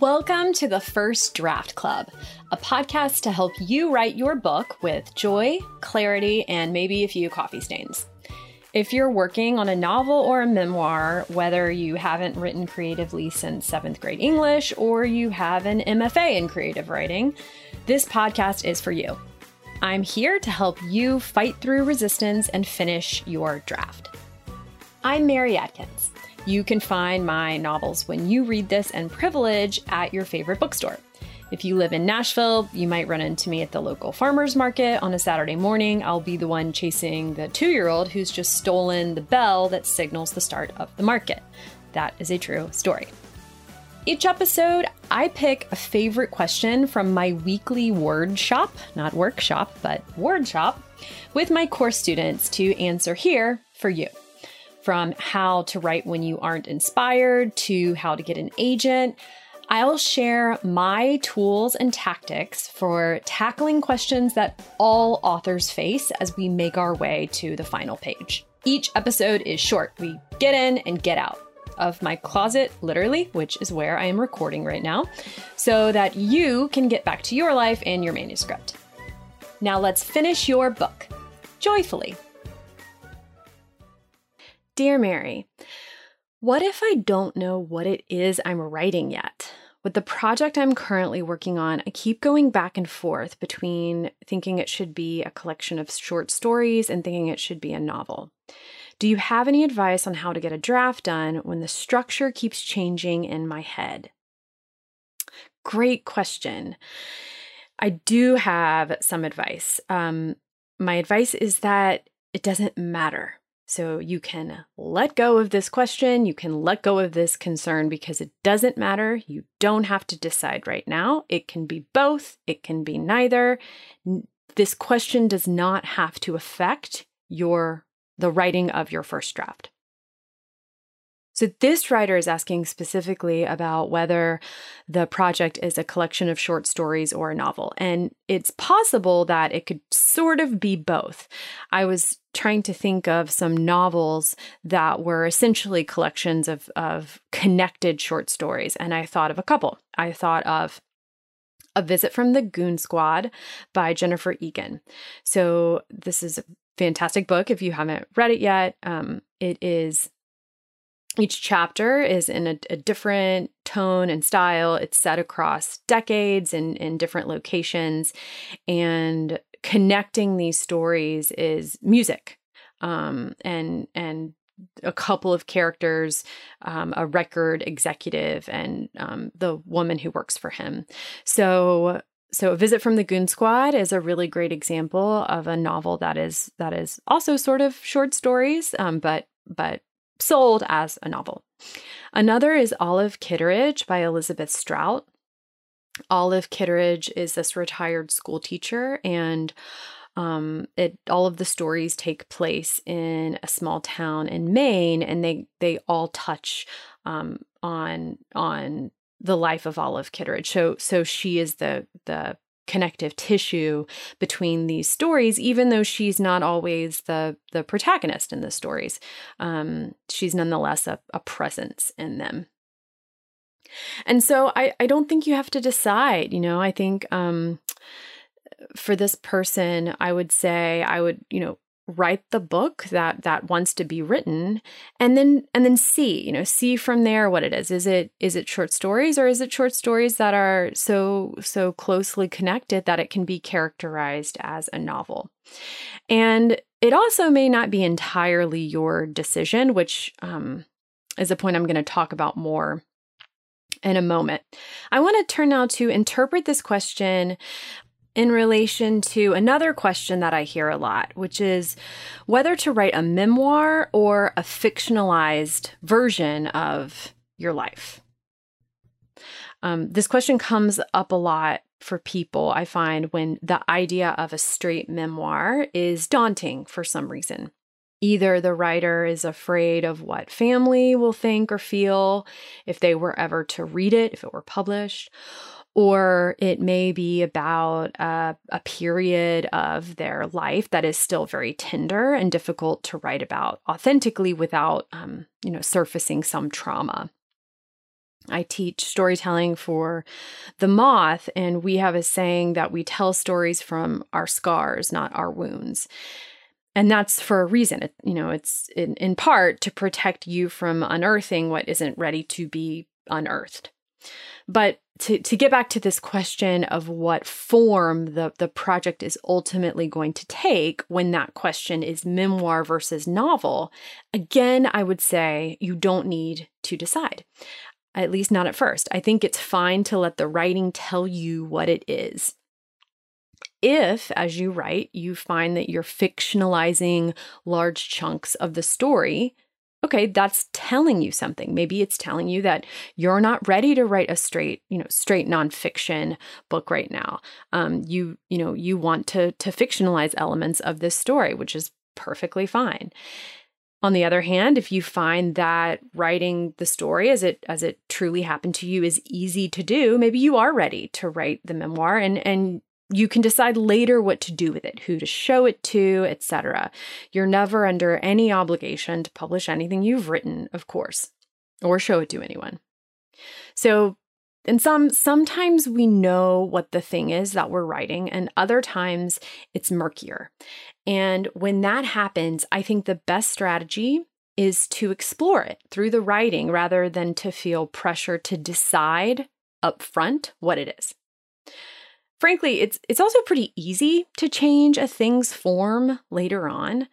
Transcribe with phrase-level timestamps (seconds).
[0.00, 2.08] Welcome to the First Draft Club,
[2.52, 7.28] a podcast to help you write your book with joy, clarity, and maybe a few
[7.28, 8.06] coffee stains.
[8.72, 13.66] If you're working on a novel or a memoir, whether you haven't written creatively since
[13.66, 17.34] seventh grade English or you have an MFA in creative writing,
[17.86, 19.18] this podcast is for you.
[19.82, 24.10] I'm here to help you fight through resistance and finish your draft.
[25.02, 26.12] I'm Mary Adkins.
[26.48, 30.98] You can find my novels when you read this and privilege at your favorite bookstore.
[31.50, 35.02] If you live in Nashville, you might run into me at the local farmer's market
[35.02, 36.02] on a Saturday morning.
[36.02, 39.84] I'll be the one chasing the two year old who's just stolen the bell that
[39.84, 41.42] signals the start of the market.
[41.92, 43.08] That is a true story.
[44.06, 50.02] Each episode, I pick a favorite question from my weekly word shop, not workshop, but
[50.16, 50.82] word shop,
[51.34, 54.08] with my course students to answer here for you.
[54.88, 59.18] From how to write when you aren't inspired to how to get an agent,
[59.68, 66.48] I'll share my tools and tactics for tackling questions that all authors face as we
[66.48, 68.46] make our way to the final page.
[68.64, 69.92] Each episode is short.
[69.98, 71.38] We get in and get out
[71.76, 75.04] of my closet, literally, which is where I am recording right now,
[75.56, 78.74] so that you can get back to your life and your manuscript.
[79.60, 81.06] Now let's finish your book
[81.58, 82.16] joyfully.
[84.78, 85.48] Dear Mary,
[86.38, 89.52] what if I don't know what it is I'm writing yet?
[89.82, 94.58] With the project I'm currently working on, I keep going back and forth between thinking
[94.58, 98.30] it should be a collection of short stories and thinking it should be a novel.
[99.00, 102.30] Do you have any advice on how to get a draft done when the structure
[102.30, 104.10] keeps changing in my head?
[105.64, 106.76] Great question.
[107.80, 109.80] I do have some advice.
[109.88, 110.36] Um,
[110.78, 113.40] my advice is that it doesn't matter.
[113.68, 117.90] So you can let go of this question, you can let go of this concern
[117.90, 119.20] because it doesn't matter.
[119.26, 121.26] You don't have to decide right now.
[121.28, 123.58] It can be both, it can be neither.
[124.54, 127.84] This question does not have to affect your
[128.16, 129.70] the writing of your first draft.
[131.38, 134.40] So, this writer is asking specifically about whether
[134.88, 137.72] the project is a collection of short stories or a novel.
[137.76, 141.28] And it's possible that it could sort of be both.
[141.70, 144.34] I was trying to think of some novels
[144.64, 149.78] that were essentially collections of, of connected short stories, and I thought of a couple.
[149.96, 150.80] I thought of
[151.76, 153.30] a Visit from the Goon Squad
[153.72, 154.80] by Jennifer Egan.
[155.22, 156.44] So, this is a
[156.76, 158.74] fantastic book if you haven't read it yet.
[158.82, 160.10] Um, it is
[161.18, 164.74] each chapter is in a, a, different tone and style.
[164.74, 168.12] It's set across decades and in different locations.
[168.66, 172.38] And connecting these stories is music
[172.80, 174.34] um, and, and
[174.82, 176.24] a couple of characters,
[176.62, 180.84] um, a record executive, and um, the woman who works for him.
[181.24, 182.02] So,
[182.32, 185.96] so a visit from the Goon Squad is a really great example of a novel
[185.98, 189.82] that is that is also sort of short stories, um, but but
[190.20, 191.42] sold as a novel.
[192.12, 195.06] Another is Olive Kitteridge by Elizabeth Strout.
[196.10, 199.52] Olive Kitteridge is this retired school teacher, and
[200.16, 205.24] um, it all of the stories take place in a small town in Maine, and
[205.24, 206.66] they they all touch
[207.04, 208.90] um, on on
[209.20, 210.50] the life of Olive Kitteridge.
[210.50, 212.36] So so she is the the
[212.68, 213.84] connective tissue
[214.20, 219.00] between these stories even though she's not always the the protagonist in the stories.
[219.40, 222.46] Um, she's nonetheless a, a presence in them.
[224.06, 226.60] And so I, I don't think you have to decide you know?
[226.60, 227.58] I think um,
[228.76, 233.48] for this person i would say i would you know write the book that that
[233.48, 234.60] wants to be written
[235.00, 238.12] and then and then see you know see from there what it is is it
[238.20, 242.84] is it short stories or is it short stories that are so so closely connected
[242.84, 245.30] that it can be characterized as a novel
[246.10, 250.66] and it also may not be entirely your decision which um,
[251.16, 252.82] is a point i'm going to talk about more
[253.82, 254.42] in a moment.
[254.90, 257.36] I want to turn now to interpret this question
[258.18, 261.76] in relation to another question that I hear a lot, which is
[262.26, 268.00] whether to write a memoir or a fictionalized version of your life.
[269.62, 274.32] Um, this question comes up a lot for people, I find, when the idea of
[274.32, 277.52] a straight memoir is daunting for some reason.
[278.00, 282.26] Either the writer is afraid of what family will think or feel
[282.66, 285.08] if they were ever to read it, if it were published,
[285.78, 291.52] or it may be about a, a, period of their life that is still very
[291.52, 297.08] tender and difficult to write about authentically without, um, you know, surfacing some trauma.
[298.28, 300.04] I teach storytelling for
[300.58, 305.14] the moth, and we have a saying that we tell stories from our scars, not
[305.14, 305.86] our wounds.
[306.74, 307.84] And that's for a reason.
[307.84, 312.24] It, you know, it's in, in part to protect you from unearthing what isn't ready
[312.24, 313.70] to be unearthed.
[314.46, 319.18] But to, to get back to this question of what form the, the project is
[319.26, 323.72] ultimately going to take when that question is memoir versus novel,
[324.12, 327.24] again, I would say you don't need to decide
[327.94, 328.88] at least not at first.
[328.92, 332.34] I think it's fine to let the writing tell you what it is.
[333.60, 339.34] If, as you write, you find that you're fictionalizing large chunks of the story,
[339.84, 341.54] okay, that's telling you something.
[341.54, 342.66] Maybe it's telling you that
[342.96, 346.16] you're not ready to write a straight, you know, straight nonfiction
[346.48, 347.20] book right now.
[347.52, 351.70] Um, you, you know, you want to to fictionalize elements of this story, which is
[351.94, 352.92] perfectly fine.
[353.80, 357.78] On the other hand, if you find that writing the story as it as it
[357.88, 361.54] truly happened to you is easy to do, maybe you are ready to write the
[361.54, 362.60] memoir and and
[362.92, 366.70] you can decide later what to do with it, who to show it to, etc.
[367.12, 371.10] You're never under any obligation to publish anything you've written, of course,
[371.62, 372.60] or show it to anyone.
[373.54, 373.96] So
[374.44, 379.20] and some sometimes we know what the thing is that we're writing and other times
[379.52, 380.30] it's murkier.
[380.86, 384.04] And when that happens, I think the best strategy
[384.38, 389.28] is to explore it through the writing rather than to feel pressure to decide
[389.62, 390.94] up front what it is.
[392.18, 396.88] Frankly, it's it's also pretty easy to change a thing's form later on.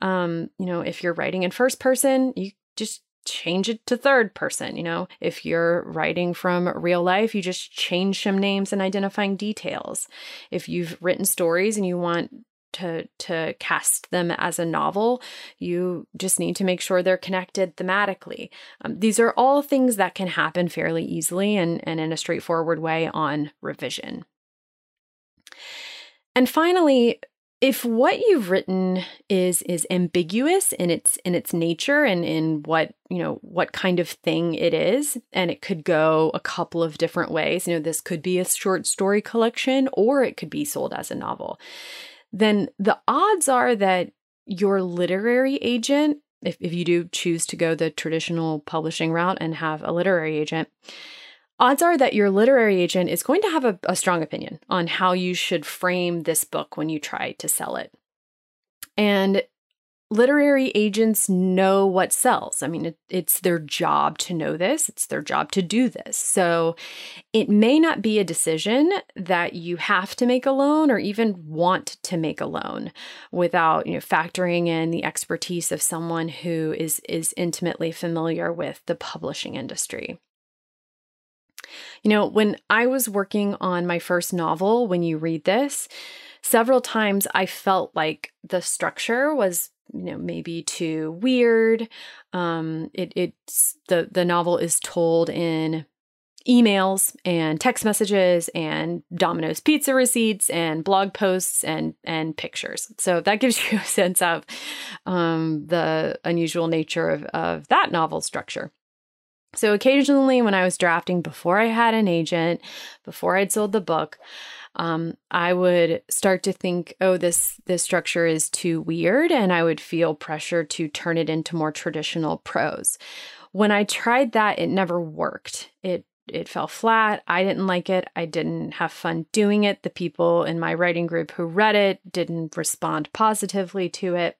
[0.00, 4.34] Um, you know, if you're writing in first person, you just change it to third
[4.34, 4.76] person.
[4.76, 9.36] You know, if you're writing from real life, you just change some names and identifying
[9.36, 10.08] details.
[10.50, 12.30] If you've written stories and you want
[12.70, 15.22] to to cast them as a novel
[15.58, 18.50] you just need to make sure they're connected thematically
[18.84, 22.78] um, these are all things that can happen fairly easily and, and in a straightforward
[22.78, 24.22] way on revision
[26.38, 27.18] and finally
[27.60, 32.94] if what you've written is is ambiguous in its in its nature and in what
[33.10, 36.96] you know what kind of thing it is and it could go a couple of
[36.96, 40.64] different ways you know this could be a short story collection or it could be
[40.64, 41.58] sold as a novel
[42.32, 44.12] then the odds are that
[44.46, 49.56] your literary agent if, if you do choose to go the traditional publishing route and
[49.56, 50.68] have a literary agent
[51.58, 54.86] odds are that your literary agent is going to have a, a, strong opinion on
[54.86, 57.92] how you should frame this book when you try to sell it.
[58.96, 59.42] And
[60.10, 62.62] literary agents know what sells.
[62.62, 66.16] I mean, it, it's their job to know this, it's their job to do this.
[66.16, 66.76] So
[67.32, 71.98] it may not be a decision that you have to make alone or even want
[72.04, 72.90] to make alone
[73.30, 78.82] without, you know, factoring in the expertise of someone who is is intimately familiar with
[78.86, 80.18] the publishing industry.
[82.02, 85.88] You know, when I was working on my first novel, when you read this,
[86.42, 91.88] several times I felt like the structure was you know maybe too weird
[92.34, 95.86] um it it's the the novel is told in
[96.48, 102.90] emails and text messages and Domino's pizza receipts and blog posts and and pictures.
[102.98, 104.44] So that gives you a sense of
[105.06, 108.72] um, the unusual nature of, of that novel structure.
[109.54, 112.60] So occasionally, when I was drafting before I had an agent,
[113.04, 114.18] before I'd sold the book,
[114.76, 119.64] um, I would start to think, oh, this this structure is too weird, and I
[119.64, 122.98] would feel pressure to turn it into more traditional prose.
[123.52, 125.70] When I tried that, it never worked.
[125.82, 127.22] It it fell flat.
[127.26, 128.06] I didn't like it.
[128.14, 129.82] I didn't have fun doing it.
[129.82, 134.36] The people in my writing group who read it didn't respond positively to it.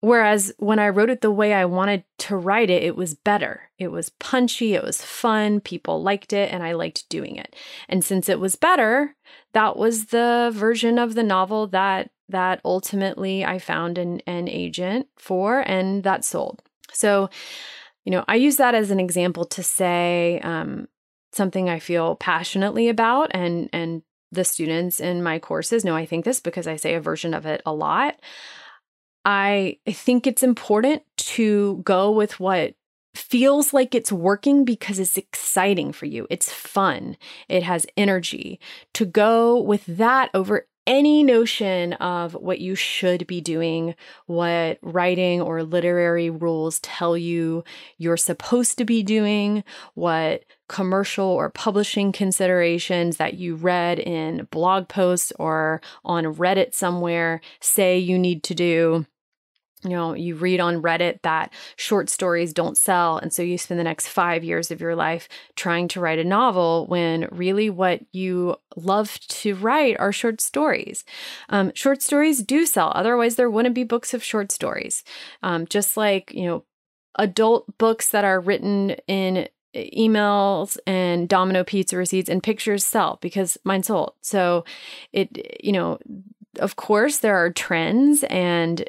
[0.00, 3.70] Whereas when I wrote it the way I wanted to write it, it was better.
[3.78, 7.54] It was punchy, it was fun, people liked it, and I liked doing it.
[7.88, 9.14] And since it was better,
[9.52, 15.08] that was the version of the novel that that ultimately I found an, an agent
[15.16, 16.62] for and that sold.
[16.92, 17.28] So,
[18.04, 20.86] you know, I use that as an example to say um,
[21.32, 24.02] something I feel passionately about and and
[24.32, 27.46] the students in my courses know I think this because I say a version of
[27.46, 28.16] it a lot.
[29.24, 32.74] I think it's important to go with what
[33.14, 36.26] feels like it's working because it's exciting for you.
[36.30, 37.16] It's fun.
[37.48, 38.60] It has energy.
[38.94, 43.94] To go with that over any notion of what you should be doing,
[44.26, 47.62] what writing or literary rules tell you
[47.96, 49.62] you're supposed to be doing,
[49.94, 57.40] what commercial or publishing considerations that you read in blog posts or on Reddit somewhere
[57.60, 59.06] say you need to do.
[59.82, 63.18] You know, you read on Reddit that short stories don't sell.
[63.18, 66.24] And so you spend the next five years of your life trying to write a
[66.24, 71.04] novel when really what you love to write are short stories.
[71.48, 72.92] Um, short stories do sell.
[72.94, 75.02] Otherwise, there wouldn't be books of short stories.
[75.42, 76.64] Um, just like, you know,
[77.16, 83.56] adult books that are written in emails and domino pizza receipts and pictures sell because
[83.64, 84.14] mine sold.
[84.20, 84.64] So
[85.12, 85.98] it, you know,
[86.58, 88.84] of course, there are trends and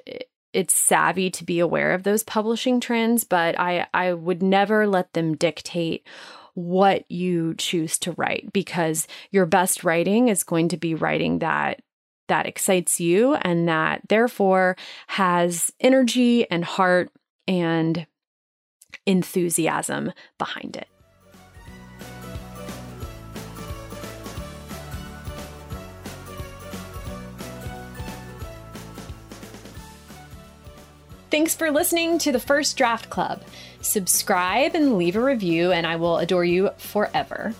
[0.53, 5.13] it's savvy to be aware of those publishing trends, but I, I would never let
[5.13, 6.05] them dictate
[6.53, 11.81] what you choose to write because your best writing is going to be writing that
[12.27, 14.77] that excites you and that therefore
[15.07, 17.11] has energy and heart
[17.45, 18.07] and
[19.05, 20.87] enthusiasm behind it.
[31.31, 33.41] Thanks for listening to the First Draft Club.
[33.79, 37.53] Subscribe and leave a review, and I will adore you forever.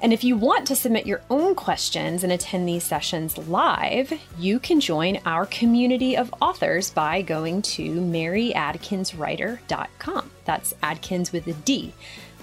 [0.00, 4.58] And if you want to submit your own questions and attend these sessions live, you
[4.58, 10.30] can join our community of authors by going to maryadkinswriter.com.
[10.44, 11.94] That's Adkins with a D,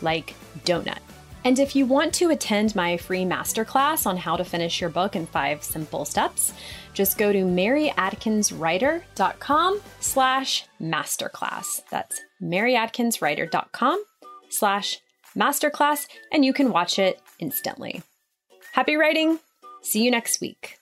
[0.01, 0.33] like
[0.65, 0.97] donut.
[1.45, 5.15] And if you want to attend my free masterclass on how to finish your book
[5.15, 6.53] in five simple steps,
[6.93, 11.81] just go to maryadkinswriter.com slash masterclass.
[11.89, 14.03] That's maryadkinswriter.com
[14.49, 14.99] slash
[15.35, 18.03] masterclass, and you can watch it instantly.
[18.71, 19.39] Happy writing!
[19.81, 20.77] See you next week.